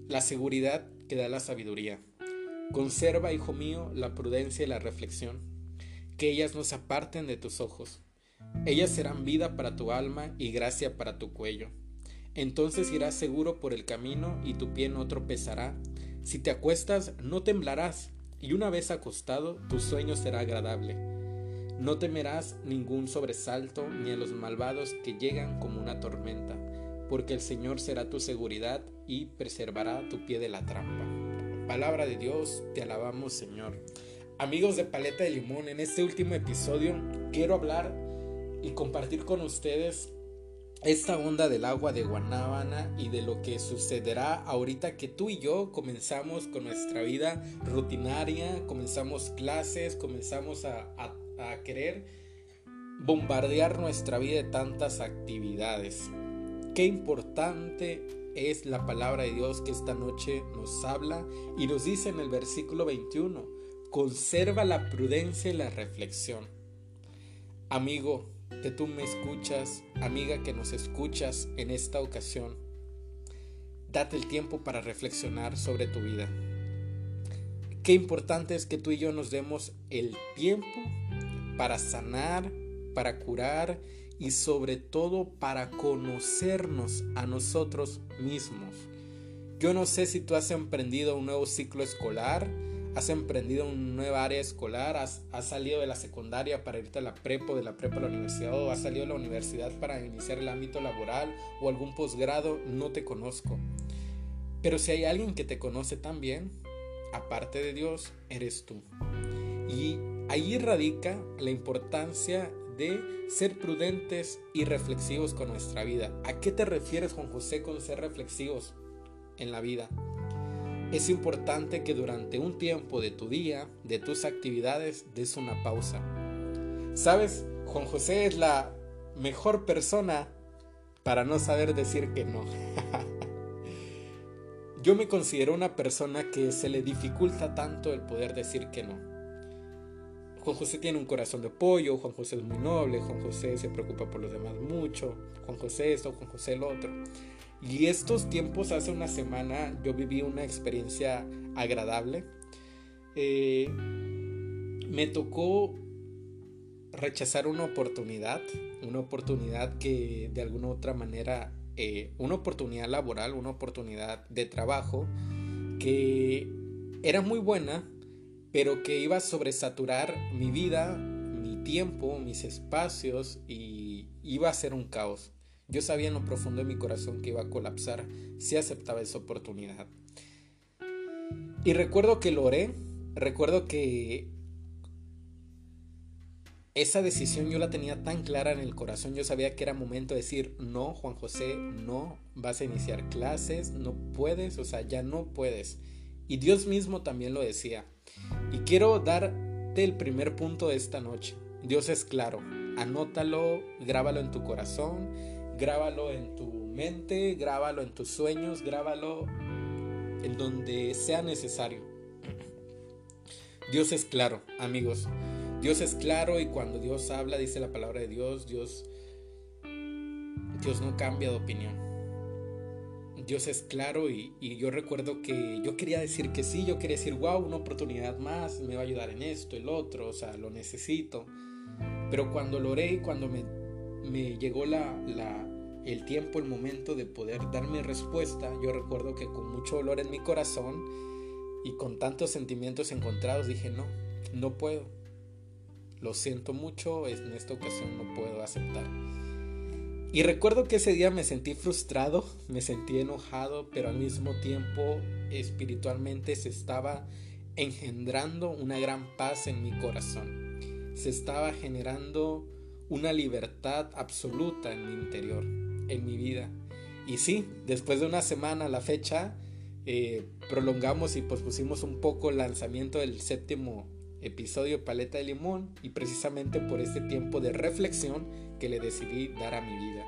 La 0.07 0.21
seguridad 0.21 0.87
que 1.07 1.15
da 1.15 1.29
la 1.29 1.39
sabiduría. 1.39 1.99
Conserva, 2.71 3.31
hijo 3.31 3.53
mío, 3.53 3.91
la 3.93 4.15
prudencia 4.15 4.65
y 4.65 4.67
la 4.67 4.79
reflexión, 4.79 5.37
que 6.17 6.31
ellas 6.31 6.55
no 6.55 6.63
se 6.63 6.73
aparten 6.73 7.27
de 7.27 7.37
tus 7.37 7.61
ojos. 7.61 8.01
Ellas 8.65 8.89
serán 8.89 9.23
vida 9.23 9.55
para 9.55 9.75
tu 9.75 9.91
alma 9.91 10.33
y 10.39 10.51
gracia 10.51 10.97
para 10.97 11.19
tu 11.19 11.31
cuello. 11.31 11.69
Entonces 12.35 12.91
irás 12.91 13.15
seguro 13.15 13.59
por 13.59 13.73
el 13.73 13.85
camino 13.85 14.39
y 14.43 14.53
tu 14.53 14.73
pie 14.73 14.89
no 14.89 15.07
tropezará. 15.07 15.75
Si 16.23 16.39
te 16.39 16.51
acuestas, 16.51 17.13
no 17.23 17.43
temblarás, 17.43 18.11
y 18.41 18.53
una 18.53 18.69
vez 18.69 18.91
acostado, 18.91 19.55
tu 19.69 19.79
sueño 19.79 20.15
será 20.15 20.39
agradable. 20.39 20.95
No 21.79 21.97
temerás 21.97 22.57
ningún 22.65 23.07
sobresalto 23.07 23.87
ni 23.89 24.11
a 24.11 24.15
los 24.17 24.31
malvados 24.31 24.93
que 25.03 25.17
llegan 25.17 25.59
como 25.59 25.81
una 25.81 25.99
tormenta, 25.99 26.55
porque 27.09 27.33
el 27.33 27.41
Señor 27.41 27.79
será 27.79 28.09
tu 28.09 28.19
seguridad 28.19 28.81
y 29.07 29.25
preservará 29.25 30.07
tu 30.09 30.25
pie 30.25 30.39
de 30.39 30.49
la 30.49 30.65
trampa. 30.65 31.05
Palabra 31.67 32.05
de 32.05 32.17
Dios, 32.17 32.63
te 32.73 32.81
alabamos 32.81 33.33
Señor. 33.33 33.77
Amigos 34.37 34.75
de 34.75 34.85
Paleta 34.85 35.23
de 35.23 35.31
Limón, 35.31 35.67
en 35.67 35.79
este 35.79 36.03
último 36.03 36.33
episodio 36.33 36.95
quiero 37.31 37.55
hablar 37.55 37.93
y 38.61 38.71
compartir 38.71 39.25
con 39.25 39.41
ustedes 39.41 40.11
esta 40.81 41.17
onda 41.17 41.49
del 41.49 41.65
agua 41.65 41.91
de 41.91 42.03
Guanábana 42.03 42.95
y 42.97 43.09
de 43.09 43.21
lo 43.21 43.41
que 43.41 43.59
sucederá 43.59 44.35
ahorita 44.35 44.95
que 44.95 45.09
tú 45.09 45.29
y 45.29 45.37
yo 45.37 45.71
comenzamos 45.73 46.47
con 46.47 46.63
nuestra 46.63 47.01
vida 47.01 47.43
rutinaria, 47.65 48.65
comenzamos 48.65 49.31
clases, 49.35 49.97
comenzamos 49.97 50.63
a, 50.63 50.93
a 50.97 51.63
querer 51.63 52.05
bombardear 52.99 53.77
nuestra 53.77 54.19
vida 54.19 54.41
de 54.41 54.49
tantas 54.49 55.01
actividades. 55.01 56.09
Qué 56.75 56.85
importante 56.85 58.31
es 58.35 58.65
la 58.65 58.85
palabra 58.85 59.23
de 59.23 59.33
Dios 59.33 59.61
que 59.61 59.71
esta 59.71 59.93
noche 59.93 60.43
nos 60.55 60.85
habla 60.85 61.27
y 61.57 61.67
nos 61.67 61.83
dice 61.83 62.09
en 62.09 62.21
el 62.21 62.29
versículo 62.29 62.85
21, 62.85 63.45
conserva 63.89 64.63
la 64.63 64.89
prudencia 64.89 65.51
y 65.51 65.55
la 65.55 65.69
reflexión. 65.69 66.47
Amigo, 67.69 68.29
que 68.61 68.71
tú 68.71 68.87
me 68.87 69.03
escuchas, 69.03 69.83
amiga 70.01 70.43
que 70.43 70.53
nos 70.53 70.73
escuchas 70.73 71.47
en 71.57 71.71
esta 71.71 72.01
ocasión, 72.01 72.57
date 73.91 74.17
el 74.17 74.27
tiempo 74.27 74.63
para 74.63 74.81
reflexionar 74.81 75.57
sobre 75.57 75.87
tu 75.87 75.99
vida. 75.99 76.29
Qué 77.83 77.93
importante 77.93 78.55
es 78.55 78.65
que 78.65 78.77
tú 78.77 78.91
y 78.91 78.97
yo 78.97 79.13
nos 79.13 79.31
demos 79.31 79.71
el 79.89 80.15
tiempo 80.35 80.67
para 81.57 81.79
sanar, 81.79 82.51
para 82.93 83.19
curar 83.19 83.79
y 84.19 84.31
sobre 84.31 84.75
todo 84.77 85.29
para 85.29 85.71
conocernos 85.71 87.03
a 87.15 87.25
nosotros 87.25 88.01
mismos. 88.19 88.75
Yo 89.59 89.73
no 89.73 89.85
sé 89.85 90.05
si 90.05 90.19
tú 90.19 90.35
has 90.35 90.51
emprendido 90.51 91.17
un 91.17 91.25
nuevo 91.25 91.45
ciclo 91.45 91.83
escolar, 91.83 92.49
has 92.99 93.07
emprendido 93.07 93.65
una 93.65 93.93
nueva 93.93 94.25
área 94.25 94.41
escolar, 94.41 94.97
has, 94.97 95.21
salido 95.41 95.79
de 95.79 95.87
la 95.87 95.95
secundaria 95.95 96.65
para 96.65 96.79
irte 96.79 96.99
a 96.99 97.01
la 97.01 97.15
prepa, 97.15 97.53
de 97.53 97.63
la 97.63 97.77
prepa 97.77 97.95
a 97.95 98.01
la 98.01 98.07
universidad, 98.07 98.53
o 98.53 98.71
has 98.71 98.81
salido 98.81 99.05
de 99.05 99.09
la 99.09 99.15
universidad 99.15 99.71
para 99.79 100.05
iniciar 100.05 100.37
el 100.37 100.49
ámbito 100.49 100.81
laboral 100.81 101.33
o 101.61 101.69
algún 101.69 101.95
posgrado, 101.95 102.59
no 102.65 102.91
te 102.91 103.05
conozco. 103.05 103.57
Pero 104.61 104.77
si 104.79 104.91
hay 104.91 105.05
alguien 105.05 105.33
que 105.33 105.45
te 105.45 105.57
conoce 105.57 105.95
también, 105.95 106.51
aparte 107.13 107.63
de 107.63 107.71
Dios, 107.73 108.11
eres 108.27 108.65
tú. 108.65 108.81
Y 109.69 109.97
ahí 110.27 110.57
radica 110.57 111.17
la 111.39 111.51
importancia 111.51 112.51
de 112.77 112.99
ser 113.29 113.57
prudentes 113.57 114.41
y 114.53 114.65
reflexivos 114.65 115.33
con 115.33 115.47
nuestra 115.47 115.85
vida. 115.85 116.11
¿A 116.25 116.41
qué 116.41 116.51
te 116.51 116.65
refieres, 116.65 117.13
Juan 117.13 117.31
José, 117.31 117.63
con 117.63 117.79
ser 117.79 118.01
reflexivos 118.01 118.73
en 119.37 119.53
la 119.53 119.61
vida? 119.61 119.87
Es 120.91 121.09
importante 121.09 121.83
que 121.83 121.93
durante 121.93 122.39
un 122.39 122.57
tiempo 122.57 122.99
de 122.99 123.11
tu 123.11 123.29
día, 123.29 123.67
de 123.83 123.99
tus 123.99 124.25
actividades, 124.25 125.13
des 125.13 125.37
una 125.37 125.61
pausa. 125.61 126.01
¿Sabes? 126.95 127.45
Juan 127.67 127.85
José 127.85 128.25
es 128.25 128.37
la 128.37 128.73
mejor 129.15 129.65
persona 129.65 130.27
para 131.03 131.23
no 131.23 131.37
saber 131.37 131.75
decir 131.75 132.11
que 132.13 132.25
no. 132.25 132.43
Yo 134.81 134.95
me 134.95 135.07
considero 135.07 135.53
una 135.53 135.75
persona 135.75 136.31
que 136.31 136.51
se 136.51 136.69
le 136.69 136.81
dificulta 136.81 137.53
tanto 137.53 137.93
el 137.93 138.01
poder 138.01 138.33
decir 138.33 138.71
que 138.71 138.81
no. 138.81 138.97
Juan 140.39 140.55
José 140.55 140.79
tiene 140.79 140.97
un 140.97 141.05
corazón 141.05 141.43
de 141.43 141.51
pollo, 141.51 141.97
Juan 141.97 142.13
José 142.13 142.37
es 142.37 142.43
muy 142.43 142.57
noble, 142.57 142.99
Juan 142.99 143.21
José 143.21 143.59
se 143.59 143.69
preocupa 143.69 144.09
por 144.09 144.21
los 144.21 144.31
demás 144.31 144.55
mucho, 144.55 145.13
Juan 145.45 145.59
José 145.59 145.93
esto, 145.93 146.13
Juan 146.13 146.31
José 146.31 146.53
el 146.53 146.63
otro. 146.63 146.89
Y 147.61 147.87
estos 147.87 148.29
tiempos, 148.29 148.71
hace 148.71 148.91
una 148.91 149.07
semana, 149.07 149.77
yo 149.83 149.93
viví 149.93 150.21
una 150.21 150.43
experiencia 150.43 151.25
agradable. 151.55 152.23
Eh, 153.15 153.69
me 153.69 155.07
tocó 155.07 155.75
rechazar 156.91 157.47
una 157.47 157.65
oportunidad, 157.65 158.41
una 158.81 158.99
oportunidad 158.99 159.77
que 159.77 160.29
de 160.33 160.41
alguna 160.41 160.67
u 160.67 160.71
otra 160.71 160.93
manera, 160.93 161.53
eh, 161.75 162.13
una 162.17 162.35
oportunidad 162.35 162.87
laboral, 162.87 163.33
una 163.33 163.49
oportunidad 163.49 164.27
de 164.29 164.45
trabajo 164.45 165.07
que 165.79 166.47
era 167.03 167.21
muy 167.21 167.39
buena, 167.39 167.87
pero 168.51 168.83
que 168.83 168.99
iba 168.99 169.17
a 169.17 169.21
sobresaturar 169.21 170.15
mi 170.33 170.49
vida, 170.49 170.95
mi 170.95 171.63
tiempo, 171.63 172.19
mis 172.19 172.43
espacios 172.43 173.39
y 173.47 174.07
iba 174.23 174.49
a 174.49 174.53
ser 174.53 174.73
un 174.73 174.85
caos. 174.85 175.33
Yo 175.69 175.81
sabía 175.81 176.07
en 176.07 176.15
lo 176.15 176.25
profundo 176.25 176.61
de 176.61 176.65
mi 176.65 176.77
corazón 176.77 177.21
que 177.21 177.29
iba 177.29 177.41
a 177.41 177.49
colapsar 177.49 178.05
si 178.39 178.57
aceptaba 178.57 179.01
esa 179.01 179.19
oportunidad. 179.19 179.87
Y 181.63 181.73
recuerdo 181.73 182.19
que 182.19 182.31
lo 182.31 182.43
oré, 182.43 182.71
recuerdo 183.13 183.67
que 183.67 184.29
esa 186.73 187.01
decisión 187.01 187.49
yo 187.49 187.59
la 187.59 187.69
tenía 187.69 188.03
tan 188.03 188.23
clara 188.23 188.51
en 188.51 188.59
el 188.59 188.73
corazón, 188.73 189.13
yo 189.13 189.23
sabía 189.23 189.55
que 189.55 189.63
era 189.63 189.73
momento 189.73 190.13
de 190.13 190.21
decir, 190.21 190.55
no, 190.59 190.93
Juan 190.93 191.15
José, 191.15 191.55
no, 191.55 192.17
vas 192.35 192.61
a 192.61 192.63
iniciar 192.63 193.09
clases, 193.09 193.71
no 193.71 193.93
puedes, 194.13 194.57
o 194.57 194.65
sea, 194.65 194.81
ya 194.81 195.03
no 195.03 195.25
puedes. 195.33 195.79
Y 196.27 196.37
Dios 196.37 196.67
mismo 196.67 197.01
también 197.01 197.33
lo 197.33 197.41
decía. 197.41 197.85
Y 198.51 198.59
quiero 198.59 198.99
darte 198.99 199.83
el 199.83 199.97
primer 199.97 200.35
punto 200.35 200.69
de 200.69 200.75
esta 200.75 201.01
noche. 201.01 201.35
Dios 201.63 201.89
es 201.89 202.05
claro, 202.05 202.39
anótalo, 202.77 203.61
grábalo 203.85 204.21
en 204.21 204.31
tu 204.31 204.43
corazón, 204.43 205.09
grábalo 205.59 206.11
en 206.11 206.35
tu 206.35 206.45
mente, 206.45 207.35
grábalo 207.35 207.81
en 207.81 207.93
tus 207.93 208.09
sueños, 208.09 208.61
grábalo 208.61 209.25
en 210.23 210.37
donde 210.37 210.93
sea 210.93 211.21
necesario. 211.21 211.81
Dios 213.71 213.91
es 213.91 214.05
claro, 214.05 214.41
amigos. 214.57 215.07
Dios 215.61 215.81
es 215.81 215.93
claro 215.93 216.39
y 216.39 216.47
cuando 216.47 216.79
Dios 216.79 217.11
habla, 217.11 217.37
dice 217.37 217.59
la 217.59 217.71
palabra 217.71 217.99
de 217.99 218.07
Dios, 218.07 218.47
Dios, 218.47 218.85
Dios 220.61 220.81
no 220.81 220.95
cambia 220.97 221.29
de 221.29 221.35
opinión. 221.35 221.77
Dios 223.27 223.47
es 223.47 223.61
claro 223.61 224.09
y, 224.09 224.33
y, 224.39 224.57
yo 224.57 224.71
recuerdo 224.71 225.21
que 225.21 225.61
yo 225.63 225.77
quería 225.77 225.99
decir 225.99 226.31
que 226.31 226.43
sí, 226.43 226.65
yo 226.65 226.79
quería 226.79 226.97
decir, 226.97 227.13
wow, 227.13 227.45
una 227.45 227.57
oportunidad 227.57 228.17
más, 228.17 228.59
me 228.61 228.73
va 228.75 228.81
a 228.81 228.85
ayudar 228.85 229.11
en 229.11 229.21
esto, 229.21 229.55
el 229.55 229.69
otro, 229.69 230.07
o 230.07 230.13
sea, 230.13 230.35
lo 230.35 230.49
necesito. 230.49 231.27
Pero 232.09 232.31
cuando 232.31 232.59
lo 232.59 232.71
oré 232.71 232.93
y 232.93 232.99
cuando 233.01 233.27
me, 233.27 233.43
me 234.03 234.37
llegó 234.37 234.65
la, 234.65 234.95
el 235.85 236.05
tiempo, 236.05 236.39
el 236.39 236.45
momento 236.45 236.95
de 236.95 237.05
poder 237.05 237.39
dar 237.51 237.67
mi 237.67 237.81
respuesta, 237.81 238.51
yo 238.61 238.71
recuerdo 238.71 239.15
que 239.15 239.25
con 239.25 239.51
mucho 239.51 239.77
dolor 239.77 239.99
en 239.99 240.11
mi 240.11 240.19
corazón 240.19 240.83
y 241.63 241.71
con 241.77 241.99
tantos 241.99 242.29
sentimientos 242.29 242.91
encontrados 242.91 243.47
dije, 243.47 243.69
no, 243.69 243.85
no 244.33 244.57
puedo. 244.57 244.85
Lo 246.01 246.13
siento 246.13 246.53
mucho, 246.53 247.07
en 247.07 247.33
esta 247.33 247.53
ocasión 247.53 247.97
no 247.97 248.15
puedo 248.15 248.41
aceptar. 248.41 248.85
Y 250.11 250.23
recuerdo 250.23 250.63
que 250.63 250.77
ese 250.77 250.93
día 250.93 251.11
me 251.11 251.23
sentí 251.23 251.53
frustrado, 251.53 252.25
me 252.47 252.61
sentí 252.61 252.99
enojado, 252.99 253.69
pero 253.69 253.89
al 253.89 253.97
mismo 253.97 254.33
tiempo 254.39 254.99
espiritualmente 255.29 256.35
se 256.35 256.49
estaba 256.49 257.05
engendrando 257.55 258.49
una 258.49 258.79
gran 258.79 259.05
paz 259.17 259.45
en 259.45 259.61
mi 259.61 259.77
corazón. 259.79 260.93
Se 260.95 261.09
estaba 261.09 261.53
generando 261.53 262.47
una 262.89 263.13
libertad 263.13 263.89
absoluta 263.95 264.71
en 264.73 264.85
mi 264.85 264.93
interior, 264.93 265.43
en 265.43 266.05
mi 266.05 266.17
vida. 266.17 266.49
Y 267.07 267.17
sí, 267.17 267.45
después 267.65 267.99
de 267.99 268.07
una 268.07 268.21
semana 268.21 268.67
la 268.67 268.81
fecha, 268.81 269.35
eh, 269.85 270.25
prolongamos 270.49 271.15
y 271.15 271.21
pospusimos 271.21 271.83
un 271.83 272.01
poco 272.01 272.29
el 272.29 272.37
lanzamiento 272.37 272.99
del 272.99 273.21
séptimo 273.21 273.87
episodio 274.21 274.83
Paleta 274.83 275.17
de 275.17 275.23
Limón 275.23 275.69
y 275.81 275.89
precisamente 275.89 276.59
por 276.59 276.81
este 276.81 277.01
tiempo 277.01 277.39
de 277.39 277.53
reflexión 277.53 278.27
que 278.59 278.69
le 278.69 278.79
decidí 278.79 279.29
dar 279.29 279.55
a 279.55 279.61
mi 279.61 279.75
vida. 279.91 280.05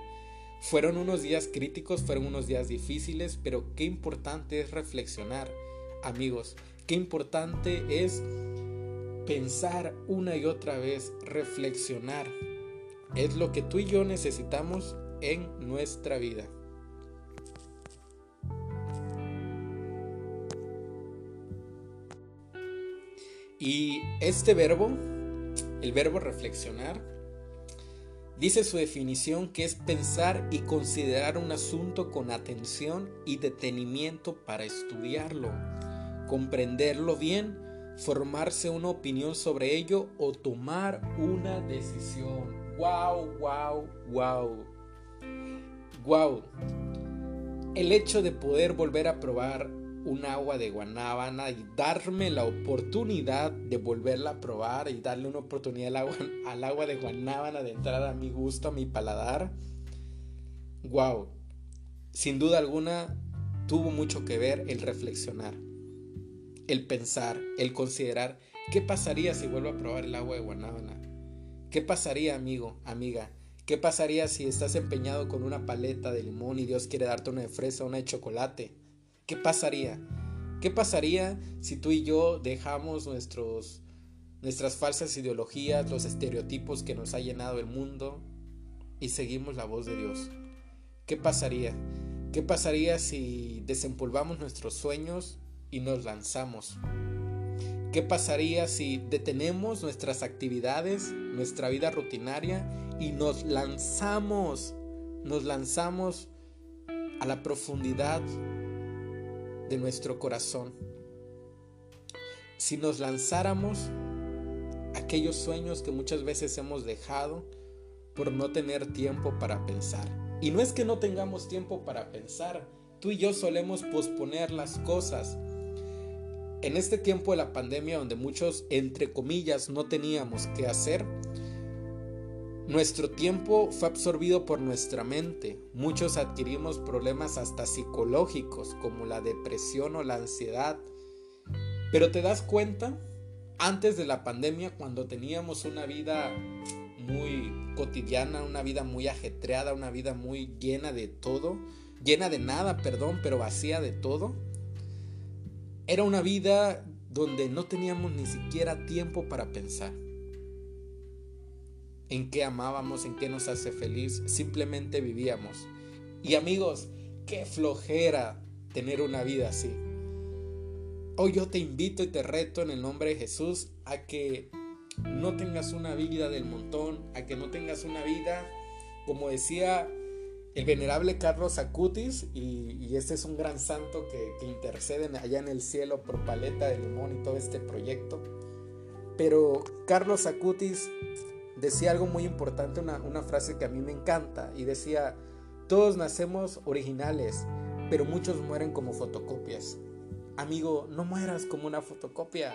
Fueron 0.61 0.97
unos 0.97 1.23
días 1.23 1.49
críticos, 1.51 2.03
fueron 2.03 2.27
unos 2.27 2.45
días 2.45 2.67
difíciles, 2.67 3.39
pero 3.41 3.73
qué 3.75 3.83
importante 3.83 4.59
es 4.59 4.71
reflexionar, 4.71 5.49
amigos, 6.03 6.55
qué 6.85 6.93
importante 6.95 8.03
es 8.03 8.21
pensar 9.25 9.95
una 10.07 10.35
y 10.35 10.45
otra 10.45 10.77
vez, 10.77 11.13
reflexionar. 11.25 12.27
Es 13.15 13.35
lo 13.35 13.51
que 13.51 13.61
tú 13.61 13.79
y 13.79 13.85
yo 13.85 14.03
necesitamos 14.03 14.95
en 15.21 15.67
nuestra 15.67 16.17
vida. 16.17 16.47
Y 23.59 24.01
este 24.21 24.55
verbo, 24.55 24.89
el 25.81 25.91
verbo 25.91 26.19
reflexionar, 26.19 26.99
dice 28.39 28.63
su 28.63 28.77
definición 28.77 29.49
que 29.49 29.65
es 29.65 29.75
pensar 29.75 30.47
y 30.49 30.59
considerar 30.59 31.37
un 31.37 31.51
asunto 31.51 32.09
con 32.09 32.31
atención 32.31 33.11
y 33.23 33.37
detenimiento 33.37 34.35
para 34.47 34.63
estudiarlo, 34.63 35.51
comprenderlo 36.27 37.17
bien, 37.17 37.59
formarse 37.97 38.71
una 38.71 38.87
opinión 38.87 39.35
sobre 39.35 39.75
ello 39.75 40.07
o 40.17 40.31
tomar 40.31 41.01
una 41.19 41.61
decisión. 41.61 42.60
¡Wow, 42.77 43.37
wow, 43.39 43.87
wow! 44.11 44.65
¡Wow! 46.05 46.41
El 47.75 47.91
hecho 47.91 48.21
de 48.21 48.31
poder 48.31 48.73
volver 48.73 49.07
a 49.07 49.19
probar 49.19 49.69
un 50.05 50.25
agua 50.25 50.57
de 50.57 50.71
guanábana 50.71 51.51
y 51.51 51.65
darme 51.75 52.29
la 52.31 52.43
oportunidad 52.43 53.51
de 53.51 53.77
volverla 53.77 54.31
a 54.31 54.41
probar 54.41 54.89
y 54.89 54.99
darle 54.99 55.27
una 55.27 55.39
oportunidad 55.39 55.89
al 55.89 55.97
agua, 55.97 56.15
al 56.47 56.63
agua 56.63 56.85
de 56.85 56.95
guanábana 56.95 57.61
de 57.61 57.71
entrar 57.71 58.03
a 58.03 58.13
mi 58.13 58.29
gusto, 58.29 58.69
a 58.69 58.71
mi 58.71 58.85
paladar. 58.85 59.51
Wow, 60.83 61.27
sin 62.11 62.39
duda 62.39 62.57
alguna 62.57 63.15
tuvo 63.67 63.91
mucho 63.91 64.25
que 64.25 64.37
ver 64.37 64.65
el 64.67 64.81
reflexionar, 64.81 65.53
el 66.67 66.87
pensar, 66.87 67.39
el 67.57 67.73
considerar 67.73 68.39
qué 68.71 68.81
pasaría 68.81 69.33
si 69.33 69.47
vuelvo 69.47 69.69
a 69.69 69.77
probar 69.77 70.05
el 70.05 70.15
agua 70.15 70.35
de 70.35 70.41
guanábana. 70.41 71.10
¿Qué 71.71 71.81
pasaría, 71.81 72.35
amigo, 72.35 72.75
amiga? 72.83 73.31
¿Qué 73.65 73.77
pasaría 73.77 74.27
si 74.27 74.43
estás 74.43 74.75
empeñado 74.75 75.29
con 75.29 75.41
una 75.41 75.65
paleta 75.65 76.11
de 76.11 76.21
limón 76.21 76.59
y 76.59 76.65
Dios 76.65 76.87
quiere 76.87 77.05
darte 77.05 77.29
una 77.29 77.43
de 77.43 77.47
fresa, 77.47 77.85
una 77.85 77.95
de 77.95 78.03
chocolate? 78.03 78.75
¿Qué 79.25 79.37
pasaría? 79.37 79.97
¿Qué 80.59 80.69
pasaría 80.69 81.39
si 81.61 81.77
tú 81.77 81.91
y 81.91 82.03
yo 82.03 82.39
dejamos 82.39 83.07
nuestros, 83.07 83.83
nuestras 84.41 84.75
falsas 84.75 85.15
ideologías, 85.15 85.89
los 85.89 86.03
estereotipos 86.03 86.83
que 86.83 86.93
nos 86.93 87.13
ha 87.13 87.21
llenado 87.21 87.57
el 87.57 87.67
mundo 87.67 88.21
y 88.99 89.07
seguimos 89.07 89.55
la 89.55 89.63
voz 89.63 89.85
de 89.85 89.95
Dios? 89.95 90.29
¿Qué 91.05 91.15
pasaría? 91.15 91.73
¿Qué 92.33 92.41
pasaría 92.41 92.99
si 92.99 93.63
desempolvamos 93.65 94.39
nuestros 94.39 94.73
sueños 94.73 95.39
y 95.71 95.79
nos 95.79 96.03
lanzamos? 96.03 96.77
¿Qué 97.91 98.01
pasaría 98.01 98.69
si 98.69 98.99
detenemos 99.09 99.83
nuestras 99.83 100.23
actividades, 100.23 101.11
nuestra 101.11 101.67
vida 101.67 101.91
rutinaria 101.91 102.69
y 103.01 103.11
nos 103.11 103.43
lanzamos, 103.43 104.73
nos 105.23 105.43
lanzamos 105.43 106.29
a 107.19 107.25
la 107.25 107.43
profundidad 107.43 108.21
de 109.69 109.77
nuestro 109.77 110.19
corazón. 110.19 110.73
Si 112.57 112.77
nos 112.77 112.99
lanzáramos 112.99 113.89
aquellos 114.95 115.35
sueños 115.35 115.81
que 115.81 115.91
muchas 115.91 116.23
veces 116.23 116.57
hemos 116.57 116.85
dejado 116.85 117.45
por 118.15 118.31
no 118.31 118.51
tener 118.51 118.93
tiempo 118.93 119.37
para 119.37 119.65
pensar. 119.65 120.07
Y 120.41 120.51
no 120.51 120.61
es 120.61 120.71
que 120.71 120.85
no 120.85 120.99
tengamos 120.99 121.47
tiempo 121.47 121.83
para 121.83 122.11
pensar, 122.11 122.67
tú 122.99 123.11
y 123.11 123.17
yo 123.17 123.33
solemos 123.33 123.83
posponer 123.83 124.51
las 124.51 124.79
cosas. 124.79 125.37
En 126.61 126.77
este 126.77 126.99
tiempo 126.99 127.31
de 127.31 127.37
la 127.37 127.53
pandemia 127.53 127.97
donde 127.97 128.15
muchos, 128.15 128.65
entre 128.69 129.11
comillas, 129.11 129.69
no 129.69 129.85
teníamos 129.85 130.45
que 130.55 130.67
hacer, 130.67 131.05
nuestro 132.67 133.09
tiempo 133.09 133.71
fue 133.71 133.87
absorbido 133.87 134.45
por 134.45 134.59
nuestra 134.59 135.03
mente. 135.03 135.59
Muchos 135.73 136.17
adquirimos 136.17 136.77
problemas 136.77 137.37
hasta 137.37 137.65
psicológicos 137.65 138.75
como 138.75 139.05
la 139.05 139.21
depresión 139.21 139.95
o 139.95 140.03
la 140.03 140.15
ansiedad. 140.15 140.77
Pero 141.91 142.11
te 142.11 142.21
das 142.21 142.43
cuenta, 142.43 142.97
antes 143.57 143.97
de 143.97 144.05
la 144.05 144.23
pandemia, 144.23 144.77
cuando 144.77 145.07
teníamos 145.07 145.65
una 145.65 145.87
vida 145.87 146.31
muy 146.99 147.51
cotidiana, 147.75 148.43
una 148.43 148.61
vida 148.61 148.83
muy 148.83 149.07
ajetreada, 149.07 149.73
una 149.73 149.89
vida 149.89 150.13
muy 150.13 150.55
llena 150.59 150.93
de 150.93 151.07
todo, 151.07 151.57
llena 152.03 152.29
de 152.29 152.39
nada, 152.39 152.77
perdón, 152.77 153.19
pero 153.23 153.37
vacía 153.37 153.81
de 153.81 153.91
todo, 153.91 154.35
era 155.91 156.03
una 156.03 156.21
vida 156.21 156.85
donde 157.09 157.49
no 157.49 157.65
teníamos 157.65 158.13
ni 158.13 158.25
siquiera 158.25 158.85
tiempo 158.85 159.27
para 159.27 159.51
pensar 159.51 159.91
en 162.07 162.29
qué 162.31 162.45
amábamos, 162.45 163.03
en 163.03 163.17
qué 163.17 163.27
nos 163.27 163.49
hace 163.49 163.73
feliz, 163.73 164.23
simplemente 164.25 165.01
vivíamos. 165.01 165.67
Y 166.23 166.35
amigos, 166.35 166.87
qué 167.25 167.45
flojera 167.45 168.41
tener 168.73 169.01
una 169.01 169.23
vida 169.23 169.49
así. 169.49 169.69
Hoy 171.17 171.33
yo 171.33 171.49
te 171.49 171.57
invito 171.57 172.03
y 172.03 172.07
te 172.07 172.23
reto 172.23 172.61
en 172.61 172.71
el 172.71 172.81
nombre 172.81 173.09
de 173.09 173.15
Jesús 173.17 173.71
a 173.83 174.05
que 174.05 174.49
no 175.03 175.35
tengas 175.35 175.73
una 175.73 175.93
vida 175.93 176.29
del 176.29 176.45
montón, 176.45 177.01
a 177.15 177.25
que 177.25 177.35
no 177.35 177.51
tengas 177.51 177.83
una 177.83 178.01
vida, 178.05 178.49
como 179.05 179.27
decía 179.27 179.89
el 180.53 180.65
venerable 180.65 181.17
Carlos 181.17 181.57
Acutis, 181.57 182.27
y, 182.33 182.95
este 182.95 183.13
es 183.13 183.23
un 183.23 183.37
gran 183.37 183.57
santo 183.57 184.05
que, 184.11 184.33
que 184.39 184.45
intercede 184.45 185.09
allá 185.17 185.39
en 185.39 185.47
el 185.47 185.61
cielo 185.61 186.03
por 186.03 186.25
Paleta 186.25 186.67
de 186.67 186.77
Limón 186.77 187.19
y 187.19 187.23
todo 187.23 187.37
este 187.37 187.59
proyecto. 187.59 188.21
Pero 189.17 189.63
Carlos 189.87 190.25
Acutis 190.25 190.89
decía 191.55 191.91
algo 191.91 192.05
muy 192.05 192.25
importante, 192.25 192.81
una, 192.81 192.97
una 192.97 193.23
frase 193.23 193.57
que 193.57 193.65
a 193.65 193.69
mí 193.69 193.79
me 193.79 193.93
encanta, 193.93 194.51
y 194.55 194.65
decía, 194.65 195.15
todos 195.67 195.95
nacemos 195.95 196.59
originales, 196.65 197.45
pero 197.89 198.03
muchos 198.03 198.41
mueren 198.41 198.73
como 198.73 198.91
fotocopias. 198.91 199.77
Amigo, 200.35 200.87
no 200.89 201.05
mueras 201.05 201.45
como 201.45 201.67
una 201.67 201.81
fotocopia. 201.81 202.53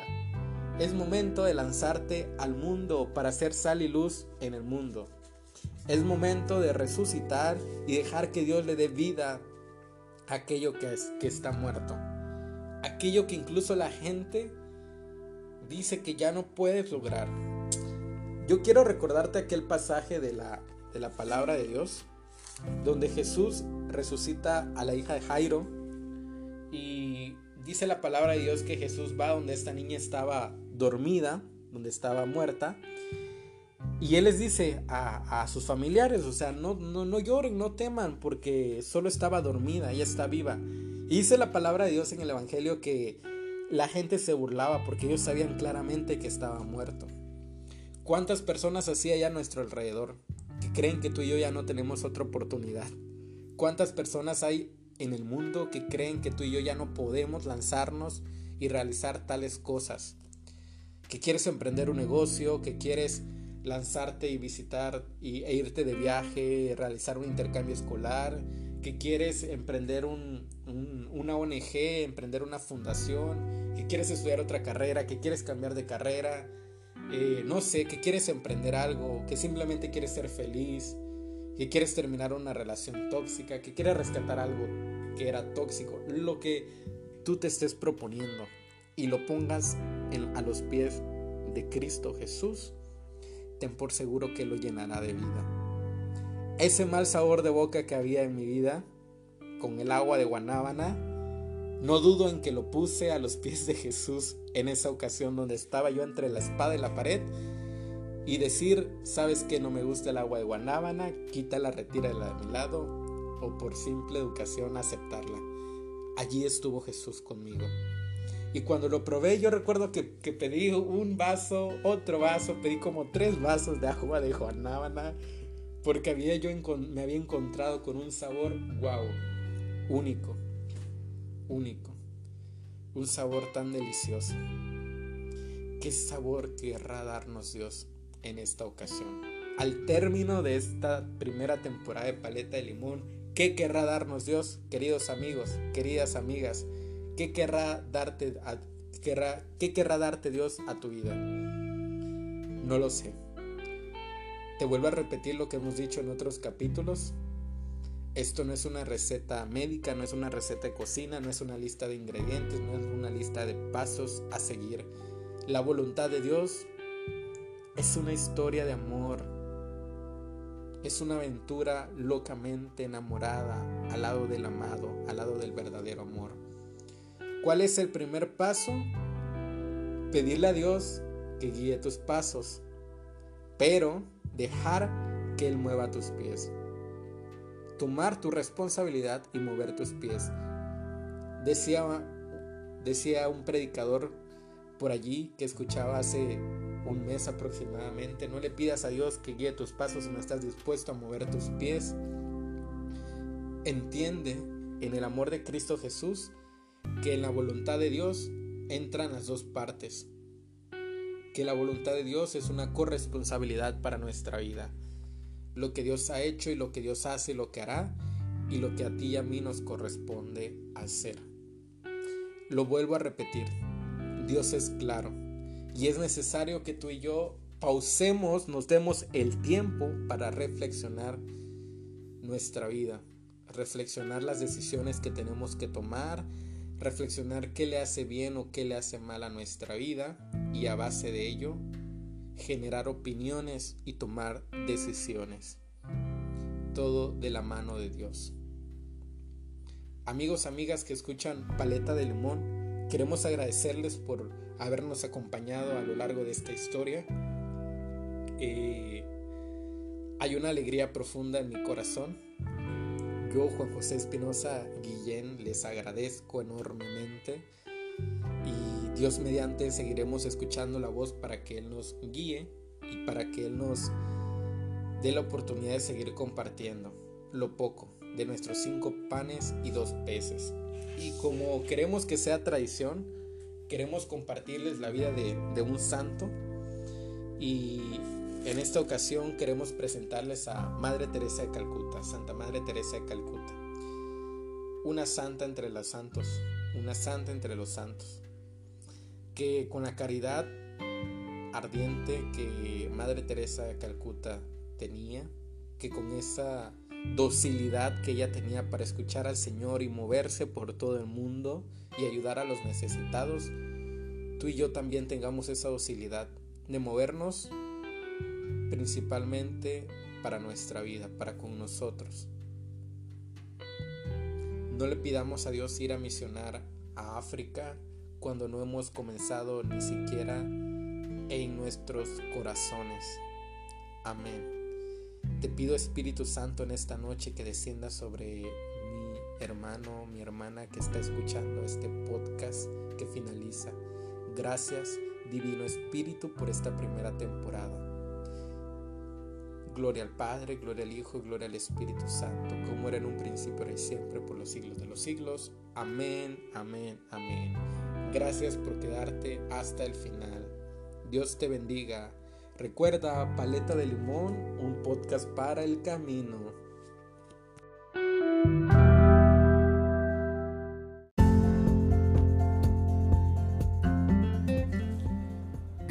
Es 0.78 0.92
momento 0.92 1.44
de 1.44 1.54
lanzarte 1.54 2.28
al 2.38 2.54
mundo 2.54 3.14
para 3.14 3.30
hacer 3.30 3.54
sal 3.54 3.80
y 3.80 3.88
luz 3.88 4.26
en 4.40 4.52
el 4.52 4.62
mundo. 4.62 5.08
Es 5.88 6.02
momento 6.02 6.60
de 6.60 6.72
resucitar 6.72 7.58
y 7.86 7.96
dejar 7.96 8.32
que 8.32 8.44
Dios 8.44 8.66
le 8.66 8.76
dé 8.76 8.88
vida 8.88 9.40
a 10.28 10.34
aquello 10.34 10.72
que, 10.72 10.92
es, 10.92 11.12
que 11.20 11.28
está 11.28 11.52
muerto. 11.52 11.94
Aquello 12.82 13.26
que 13.26 13.36
incluso 13.36 13.76
la 13.76 13.90
gente 13.90 14.50
dice 15.68 16.02
que 16.02 16.14
ya 16.14 16.32
no 16.32 16.46
puedes 16.46 16.90
lograr. 16.90 17.28
Yo 18.48 18.62
quiero 18.62 18.84
recordarte 18.84 19.38
aquel 19.38 19.62
pasaje 19.62 20.20
de 20.20 20.32
la, 20.32 20.60
de 20.92 21.00
la 21.00 21.10
palabra 21.10 21.54
de 21.54 21.68
Dios, 21.68 22.04
donde 22.84 23.08
Jesús 23.08 23.64
resucita 23.88 24.70
a 24.76 24.84
la 24.84 24.94
hija 24.94 25.14
de 25.14 25.20
Jairo 25.20 25.66
y 26.72 27.36
dice 27.64 27.86
la 27.86 28.00
palabra 28.00 28.32
de 28.32 28.40
Dios 28.40 28.62
que 28.62 28.76
Jesús 28.76 29.14
va 29.18 29.30
donde 29.30 29.52
esta 29.52 29.72
niña 29.72 29.96
estaba 29.96 30.54
dormida, 30.72 31.42
donde 31.72 31.88
estaba 31.88 32.26
muerta. 32.26 32.76
Y 34.00 34.16
él 34.16 34.24
les 34.24 34.38
dice 34.38 34.82
a, 34.88 35.46
sus 35.48 35.64
familiares, 35.64 36.24
o 36.24 36.32
sea, 36.32 36.52
no, 36.52 36.74
no, 36.74 37.06
no 37.06 37.18
lloren, 37.18 37.56
no 37.56 37.72
teman, 37.72 38.20
porque 38.20 38.82
solo 38.82 39.08
estaba 39.08 39.40
dormida, 39.40 39.90
ella 39.90 40.04
está 40.04 40.26
viva. 40.26 40.58
Y 41.08 41.18
dice 41.18 41.38
la 41.38 41.50
palabra 41.50 41.86
de 41.86 41.92
Dios 41.92 42.12
en 42.12 42.20
el 42.20 42.28
Evangelio 42.28 42.80
que 42.80 43.20
la 43.70 43.88
gente 43.88 44.18
se 44.18 44.34
burlaba 44.34 44.84
porque 44.84 45.06
ellos 45.06 45.22
sabían 45.22 45.56
claramente 45.56 46.18
que 46.18 46.26
estaba 46.26 46.62
muerto. 46.62 47.06
¿Cuántas 48.04 48.42
personas 48.42 48.88
así 48.88 49.10
hay 49.10 49.22
a 49.22 49.30
nuestro 49.30 49.62
alrededor 49.62 50.14
que 50.60 50.70
creen 50.72 51.00
que 51.00 51.10
tú 51.10 51.22
y 51.22 51.28
yo 51.28 51.36
ya 51.38 51.50
no 51.50 51.64
tenemos 51.64 52.04
otra 52.04 52.24
oportunidad? 52.24 52.86
¿Cuántas 53.56 53.92
personas 53.92 54.42
hay 54.42 54.70
en 54.98 55.14
el 55.14 55.24
mundo 55.24 55.70
que 55.70 55.86
creen 55.86 56.20
que 56.20 56.30
tú 56.30 56.44
y 56.44 56.50
yo 56.50 56.60
ya 56.60 56.74
no 56.74 56.92
podemos 56.92 57.46
lanzarnos 57.46 58.22
y 58.60 58.68
realizar 58.68 59.26
tales 59.26 59.58
cosas? 59.58 60.16
Que 61.08 61.18
quieres 61.18 61.46
emprender 61.46 61.88
un 61.88 61.96
negocio, 61.96 62.62
que 62.62 62.78
quieres 62.78 63.22
lanzarte 63.66 64.30
y 64.30 64.38
visitar 64.38 65.04
y, 65.20 65.42
e 65.42 65.54
irte 65.54 65.84
de 65.84 65.94
viaje, 65.94 66.74
realizar 66.76 67.18
un 67.18 67.24
intercambio 67.24 67.74
escolar, 67.74 68.40
que 68.80 68.96
quieres 68.96 69.42
emprender 69.42 70.04
un, 70.04 70.46
una 71.12 71.36
ONG, 71.36 71.74
emprender 71.74 72.42
una 72.42 72.58
fundación, 72.58 73.74
que 73.74 73.86
quieres 73.86 74.10
estudiar 74.10 74.40
otra 74.40 74.62
carrera, 74.62 75.06
que 75.06 75.18
quieres 75.18 75.42
cambiar 75.42 75.74
de 75.74 75.84
carrera, 75.84 76.48
eh, 77.12 77.42
no 77.44 77.60
sé, 77.60 77.86
que 77.86 78.00
quieres 78.00 78.28
emprender 78.28 78.76
algo, 78.76 79.24
que 79.26 79.36
simplemente 79.36 79.90
quieres 79.90 80.12
ser 80.12 80.28
feliz, 80.28 80.96
que 81.56 81.68
quieres 81.68 81.94
terminar 81.94 82.32
una 82.32 82.52
relación 82.52 83.08
tóxica, 83.10 83.60
que 83.60 83.74
quieres 83.74 83.96
rescatar 83.96 84.38
algo 84.38 84.66
que 85.16 85.28
era 85.28 85.54
tóxico, 85.54 85.98
lo 86.08 86.38
que 86.38 86.68
tú 87.24 87.38
te 87.38 87.48
estés 87.48 87.74
proponiendo 87.74 88.44
y 88.94 89.08
lo 89.08 89.26
pongas 89.26 89.76
a 90.34 90.42
los 90.42 90.62
pies 90.62 91.02
de 91.54 91.68
Cristo 91.68 92.14
Jesús, 92.14 92.72
ten 93.58 93.74
por 93.74 93.92
seguro 93.92 94.34
que 94.34 94.44
lo 94.44 94.56
llenará 94.56 95.00
de 95.00 95.12
vida. 95.12 96.56
Ese 96.58 96.86
mal 96.86 97.06
sabor 97.06 97.42
de 97.42 97.50
boca 97.50 97.86
que 97.86 97.94
había 97.94 98.22
en 98.22 98.34
mi 98.34 98.46
vida, 98.46 98.84
con 99.60 99.80
el 99.80 99.90
agua 99.90 100.18
de 100.18 100.24
Guanábana, 100.24 100.96
no 101.82 102.00
dudo 102.00 102.28
en 102.28 102.40
que 102.40 102.52
lo 102.52 102.70
puse 102.70 103.12
a 103.12 103.18
los 103.18 103.36
pies 103.36 103.66
de 103.66 103.74
Jesús 103.74 104.36
en 104.54 104.68
esa 104.68 104.90
ocasión 104.90 105.36
donde 105.36 105.54
estaba 105.54 105.90
yo 105.90 106.02
entre 106.02 106.28
la 106.28 106.38
espada 106.38 106.74
y 106.74 106.78
la 106.78 106.94
pared 106.94 107.20
y 108.26 108.38
decir, 108.38 108.90
sabes 109.04 109.44
que 109.44 109.60
no 109.60 109.70
me 109.70 109.84
gusta 109.84 110.10
el 110.10 110.18
agua 110.18 110.38
de 110.38 110.44
guanábana, 110.44 111.12
quítala, 111.30 111.70
retírala 111.70 112.34
de 112.34 112.46
mi 112.46 112.52
lado, 112.52 112.82
o 113.40 113.56
por 113.58 113.76
simple 113.76 114.18
educación 114.18 114.76
aceptarla. 114.76 115.38
Allí 116.16 116.44
estuvo 116.44 116.80
Jesús 116.80 117.20
conmigo. 117.20 117.66
Y 118.52 118.62
cuando 118.62 118.88
lo 118.88 119.04
probé, 119.04 119.38
yo 119.40 119.50
recuerdo 119.50 119.92
que, 119.92 120.02
pedí 120.02 120.70
un 120.70 121.16
vaso, 121.16 121.68
otro 121.82 122.18
vaso, 122.18 122.60
pedí 122.62 122.78
como 122.78 123.10
tres 123.10 123.40
vasos 123.40 123.80
de 123.80 123.88
agua 123.88 124.20
de 124.20 124.32
guanábana, 124.32 125.14
porque 125.82 126.10
había 126.10 126.36
yo 126.36 126.50
me 126.78 127.02
había 127.02 127.16
encontrado 127.16 127.82
con 127.82 127.96
un 127.96 128.10
sabor, 128.10 128.54
wow, 128.80 129.04
único, 129.88 130.36
único. 131.48 131.90
Un 132.94 133.06
sabor 133.06 133.52
tan 133.52 133.72
delicioso. 133.72 134.34
¿Qué 135.82 135.92
sabor 135.92 136.56
querrá 136.56 137.04
darnos 137.04 137.52
Dios? 137.52 137.88
en 138.26 138.38
esta 138.38 138.64
ocasión. 138.64 139.22
Al 139.58 139.86
término 139.86 140.42
de 140.42 140.56
esta 140.56 141.06
primera 141.18 141.62
temporada 141.62 142.06
de 142.06 142.12
Paleta 142.12 142.56
de 142.56 142.64
Limón, 142.64 143.04
¿qué 143.34 143.54
querrá 143.54 143.84
darnos 143.84 144.26
Dios, 144.26 144.60
queridos 144.70 145.08
amigos, 145.08 145.58
queridas 145.72 146.16
amigas? 146.16 146.66
¿Qué 147.16 147.32
querrá 147.32 147.80
darte, 147.80 148.34
querrá, 149.02 149.42
¿qué 149.58 149.72
querrá 149.72 149.96
darte 149.96 150.30
Dios 150.30 150.58
a 150.68 150.78
tu 150.80 150.90
vida? 150.90 151.14
No 151.14 152.78
lo 152.78 152.90
sé. 152.90 153.14
Te 154.58 154.66
vuelvo 154.66 154.88
a 154.88 154.90
repetir 154.90 155.36
lo 155.36 155.48
que 155.48 155.56
hemos 155.56 155.78
dicho 155.78 156.00
en 156.00 156.10
otros 156.10 156.38
capítulos. 156.38 157.14
Esto 158.14 158.44
no 158.44 158.52
es 158.52 158.66
una 158.66 158.84
receta 158.84 159.46
médica, 159.46 159.94
no 159.94 160.04
es 160.04 160.12
una 160.12 160.28
receta 160.28 160.68
de 160.68 160.74
cocina, 160.74 161.18
no 161.18 161.30
es 161.30 161.40
una 161.40 161.56
lista 161.56 161.88
de 161.88 161.94
ingredientes, 161.94 162.60
no 162.60 162.74
es 162.74 162.84
una 162.84 163.08
lista 163.08 163.46
de 163.46 163.54
pasos 163.72 164.22
a 164.30 164.38
seguir. 164.38 164.84
La 165.46 165.60
voluntad 165.60 166.10
de 166.10 166.20
Dios 166.20 166.66
es 167.76 167.96
una 167.96 168.12
historia 168.12 168.66
de 168.66 168.72
amor. 168.72 169.22
Es 170.82 171.00
una 171.00 171.14
aventura 171.14 171.90
locamente 171.96 172.84
enamorada 172.84 173.88
al 173.90 174.02
lado 174.02 174.26
del 174.26 174.44
amado, 174.44 174.90
al 175.08 175.16
lado 175.16 175.38
del 175.38 175.52
verdadero 175.52 176.02
amor. 176.02 176.45
¿Cuál 177.46 177.60
es 177.60 177.78
el 177.78 177.90
primer 177.90 178.34
paso? 178.34 178.72
Pedirle 180.10 180.48
a 180.48 180.52
Dios 180.52 181.00
que 181.38 181.52
guíe 181.52 181.76
tus 181.76 181.96
pasos, 181.96 182.60
pero 183.56 184.02
dejar 184.36 184.90
que 185.36 185.46
Él 185.46 185.56
mueva 185.56 185.88
tus 185.92 186.06
pies. 186.06 186.50
Tomar 187.78 188.20
tu 188.20 188.32
responsabilidad 188.32 189.22
y 189.32 189.38
mover 189.38 189.76
tus 189.76 189.92
pies. 189.92 190.32
Decía, 191.44 191.84
un 193.28 193.44
predicador 193.44 194.10
por 194.80 194.90
allí 194.90 195.32
que 195.38 195.44
escuchaba 195.44 196.00
hace 196.00 196.40
un 196.84 197.04
mes 197.06 197.28
aproximadamente. 197.28 198.26
No 198.26 198.40
le 198.40 198.50
pidas 198.50 198.84
a 198.84 198.88
Dios 198.88 199.18
que 199.18 199.34
guíe 199.34 199.52
tus 199.52 199.70
pasos 199.70 200.02
si 200.02 200.10
no 200.10 200.18
estás 200.18 200.42
dispuesto 200.42 200.90
a 200.90 200.94
mover 200.96 201.30
tus 201.30 201.44
pies. 201.60 201.94
Entiende 203.64 204.32
en 204.80 204.94
el 204.94 205.04
amor 205.04 205.30
de 205.30 205.44
Cristo 205.44 205.78
Jesús 205.78 206.32
que 207.02 207.14
en 207.14 207.22
la 207.22 207.30
voluntad 207.30 207.78
de 207.78 207.90
Dios 207.90 208.30
entran 208.68 209.12
las 209.12 209.26
dos 209.26 209.44
partes. 209.44 210.08
Que 211.34 211.44
la 211.44 211.52
voluntad 211.52 211.92
de 211.92 212.04
Dios 212.04 212.34
es 212.34 212.48
una 212.48 212.72
corresponsabilidad 212.72 213.80
para 213.80 213.98
nuestra 213.98 214.38
vida. 214.38 214.70
Lo 215.54 215.72
que 215.72 215.82
Dios 215.82 216.10
ha 216.10 216.22
hecho 216.22 216.50
y 216.50 216.54
lo 216.54 216.72
que 216.72 216.80
Dios 216.80 217.06
hace 217.06 217.32
y 217.32 217.34
lo 217.34 217.50
que 217.50 217.62
hará 217.62 217.94
y 218.50 218.58
lo 218.58 218.74
que 218.74 218.84
a 218.84 218.96
ti 218.96 219.06
y 219.06 219.16
a 219.16 219.22
mí 219.22 219.40
nos 219.40 219.60
corresponde 219.60 220.56
hacer. 220.74 221.16
Lo 222.48 222.64
vuelvo 222.64 222.94
a 222.94 222.98
repetir. 222.98 223.46
Dios 224.26 224.52
es 224.52 224.70
claro 224.78 225.12
y 225.74 225.88
es 225.88 225.98
necesario 225.98 226.62
que 226.62 226.72
tú 226.72 226.88
y 226.88 227.00
yo 227.00 227.36
pausemos, 227.60 228.48
nos 228.48 228.66
demos 228.66 229.06
el 229.12 229.40
tiempo 229.42 229.90
para 230.08 230.30
reflexionar 230.30 231.18
nuestra 232.22 232.66
vida, 232.68 233.02
reflexionar 233.48 234.22
las 234.22 234.40
decisiones 234.40 235.00
que 235.00 235.10
tenemos 235.10 235.54
que 235.54 235.68
tomar, 235.68 236.24
reflexionar 236.78 237.52
qué 237.52 237.66
le 237.66 237.78
hace 237.78 238.04
bien 238.04 238.36
o 238.36 238.50
qué 238.50 238.64
le 238.64 238.74
hace 238.74 238.98
mal 238.98 239.22
a 239.22 239.30
nuestra 239.30 239.74
vida 239.74 240.18
y 240.52 240.66
a 240.66 240.74
base 240.74 241.12
de 241.12 241.26
ello 241.26 241.56
generar 242.36 242.88
opiniones 242.88 243.78
y 243.84 243.94
tomar 243.94 244.44
decisiones. 244.66 245.58
Todo 246.74 247.12
de 247.12 247.30
la 247.30 247.42
mano 247.42 247.78
de 247.78 247.90
Dios. 247.90 248.34
Amigos, 250.04 250.46
amigas 250.46 250.84
que 250.84 250.92
escuchan 250.92 251.48
Paleta 251.56 251.94
de 251.94 252.04
Limón, 252.04 252.86
queremos 252.90 253.24
agradecerles 253.24 253.96
por 253.96 254.30
habernos 254.58 255.04
acompañado 255.04 255.76
a 255.76 255.82
lo 255.82 255.96
largo 255.96 256.24
de 256.24 256.30
esta 256.30 256.52
historia. 256.52 257.04
Eh, 258.38 259.02
hay 260.20 260.34
una 260.36 260.50
alegría 260.50 260.92
profunda 260.92 261.40
en 261.40 261.48
mi 261.48 261.62
corazón. 261.62 262.25
Yo, 263.34 263.48
Juan 263.56 263.72
José 263.72 263.96
Espinosa 263.96 264.66
Guillén, 264.82 265.42
les 265.44 265.64
agradezco 265.64 266.40
enormemente 266.40 267.42
y 268.44 268.98
Dios 268.98 269.18
mediante 269.18 269.70
seguiremos 269.70 270.24
escuchando 270.24 270.78
la 270.78 270.88
voz 270.88 271.12
para 271.12 271.44
que 271.44 271.58
Él 271.58 271.68
nos 271.68 271.96
guíe 272.02 272.48
y 272.90 273.04
para 273.04 273.30
que 273.30 273.46
Él 273.46 273.58
nos 273.58 273.90
dé 275.02 275.12
la 275.12 275.20
oportunidad 275.20 275.72
de 275.72 275.80
seguir 275.80 276.14
compartiendo 276.14 276.92
lo 277.32 277.56
poco 277.56 277.88
de 278.16 278.24
nuestros 278.24 278.58
cinco 278.58 278.94
panes 279.10 279.54
y 279.64 279.70
dos 279.70 279.92
peces. 280.04 280.54
Y 280.98 281.12
como 281.20 281.62
queremos 281.64 282.06
que 282.06 282.16
sea 282.16 282.42
tradición, 282.42 283.06
queremos 283.68 284.06
compartirles 284.06 284.78
la 284.78 284.90
vida 284.90 285.10
de, 285.12 285.62
un 285.62 285.78
santo 285.78 286.30
y 287.38 287.80
en 288.46 288.60
esta 288.60 288.80
ocasión 288.80 289.36
queremos 289.36 289.72
presentarles 289.72 290.46
a 290.46 290.70
Madre 290.70 291.08
Teresa 291.08 291.42
de 291.42 291.50
Calcuta, 291.50 292.04
Santa 292.04 292.32
Madre 292.32 292.60
Teresa 292.60 293.00
de 293.00 293.04
Calcuta, 293.04 293.52
una 294.84 295.04
santa 295.04 295.44
entre 295.44 295.68
los 295.68 295.88
santos, 295.88 296.40
una 296.78 296.94
santa 296.94 297.32
entre 297.32 297.56
los 297.56 297.70
santos, 297.70 298.22
que 299.34 299.68
con 299.68 299.82
la 299.82 299.96
caridad 299.96 300.46
ardiente 301.54 302.24
que 302.32 302.88
Madre 302.94 303.22
Teresa 303.22 303.64
de 303.64 303.78
Calcuta 303.78 304.40
tenía, 304.78 305.28
que 305.80 305.90
con 305.90 306.12
esa 306.12 306.72
docilidad 307.16 308.00
que 308.02 308.12
ella 308.12 308.30
tenía 308.30 308.70
para 308.70 308.84
escuchar 308.84 309.26
al 309.26 309.36
Señor 309.36 309.82
y 309.82 309.88
moverse 309.88 310.46
por 310.46 310.72
todo 310.72 310.96
el 310.96 311.06
mundo 311.06 311.64
y 311.98 312.04
ayudar 312.04 312.38
a 312.38 312.44
los 312.44 312.64
necesitados, 312.64 313.46
tú 314.38 314.46
y 314.46 314.54
yo 314.54 314.70
también 314.70 315.08
tengamos 315.08 315.48
esa 315.48 315.68
docilidad 315.68 316.28
de 316.68 316.78
movernos 316.78 317.50
principalmente 318.70 319.86
para 320.22 320.38
nuestra 320.38 320.82
vida, 320.82 321.08
para 321.18 321.38
con 321.38 321.58
nosotros. 321.58 322.28
No 324.76 324.86
le 324.86 324.96
pidamos 324.96 325.46
a 325.46 325.50
Dios 325.50 325.80
ir 325.80 325.92
a 325.92 325.98
misionar 325.98 326.62
a 326.96 327.18
África 327.18 327.76
cuando 328.20 328.48
no 328.48 328.62
hemos 328.62 328.90
comenzado 328.90 329.62
ni 329.62 329.80
siquiera 329.80 330.40
en 330.40 331.56
nuestros 331.56 332.08
corazones. 332.34 333.04
Amén. 334.04 334.56
Te 335.40 335.48
pido 335.48 335.74
Espíritu 335.74 336.24
Santo 336.24 336.62
en 336.62 336.70
esta 336.70 336.96
noche 336.96 337.34
que 337.34 337.44
descienda 337.44 337.90
sobre 337.90 338.36
mi 338.36 339.16
hermano, 339.40 340.06
mi 340.06 340.20
hermana 340.20 340.66
que 340.66 340.80
está 340.80 340.98
escuchando 340.98 341.62
este 341.62 341.88
podcast 342.08 342.68
que 342.96 343.06
finaliza. 343.06 343.70
Gracias, 344.36 344.98
Divino 345.30 345.64
Espíritu, 345.64 346.34
por 346.34 346.48
esta 346.50 346.76
primera 346.76 347.16
temporada. 347.16 347.85
Gloria 349.76 350.04
al 350.04 350.08
Padre, 350.08 350.56
gloria 350.56 350.84
al 350.84 350.92
Hijo, 350.92 351.20
gloria 351.20 351.46
al 351.46 351.54
Espíritu 351.54 352.08
Santo, 352.08 352.54
como 352.66 352.88
era 352.88 352.96
en 352.96 353.04
un 353.04 353.18
principio, 353.18 353.70
y 353.70 353.76
siempre, 353.76 354.20
por 354.22 354.38
los 354.38 354.48
siglos 354.48 354.78
de 354.78 354.86
los 354.86 354.98
siglos. 354.98 355.52
Amén, 355.74 356.38
amén, 356.54 356.98
amén. 357.10 357.52
Gracias 358.10 358.56
por 358.56 358.78
quedarte 358.78 359.38
hasta 359.50 359.84
el 359.84 359.94
final. 359.94 360.50
Dios 361.10 361.36
te 361.36 361.48
bendiga. 361.48 362.10
Recuerda 362.56 363.36
Paleta 363.36 363.76
de 363.76 363.84
Limón, 363.84 364.34
un 364.58 364.82
podcast 364.82 365.28
para 365.32 365.62
el 365.62 365.82
camino. 365.82 366.54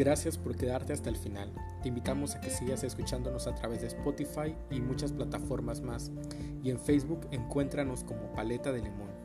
Gracias 0.05 0.37
por 0.37 0.55
quedarte 0.55 0.93
hasta 0.93 1.09
el 1.09 1.15
final. 1.15 1.51
Te 1.81 1.89
invitamos 1.89 2.35
a 2.35 2.39
que 2.39 2.51
sigas 2.51 2.83
escuchándonos 2.83 3.47
a 3.47 3.55
través 3.55 3.81
de 3.81 3.87
Spotify 3.87 4.55
y 4.69 4.79
muchas 4.79 5.11
plataformas 5.11 5.81
más. 5.81 6.11
Y 6.61 6.69
en 6.69 6.79
Facebook 6.79 7.27
encuéntranos 7.31 8.03
como 8.03 8.31
Paleta 8.31 8.71
de 8.71 8.83
Limón. 8.83 9.24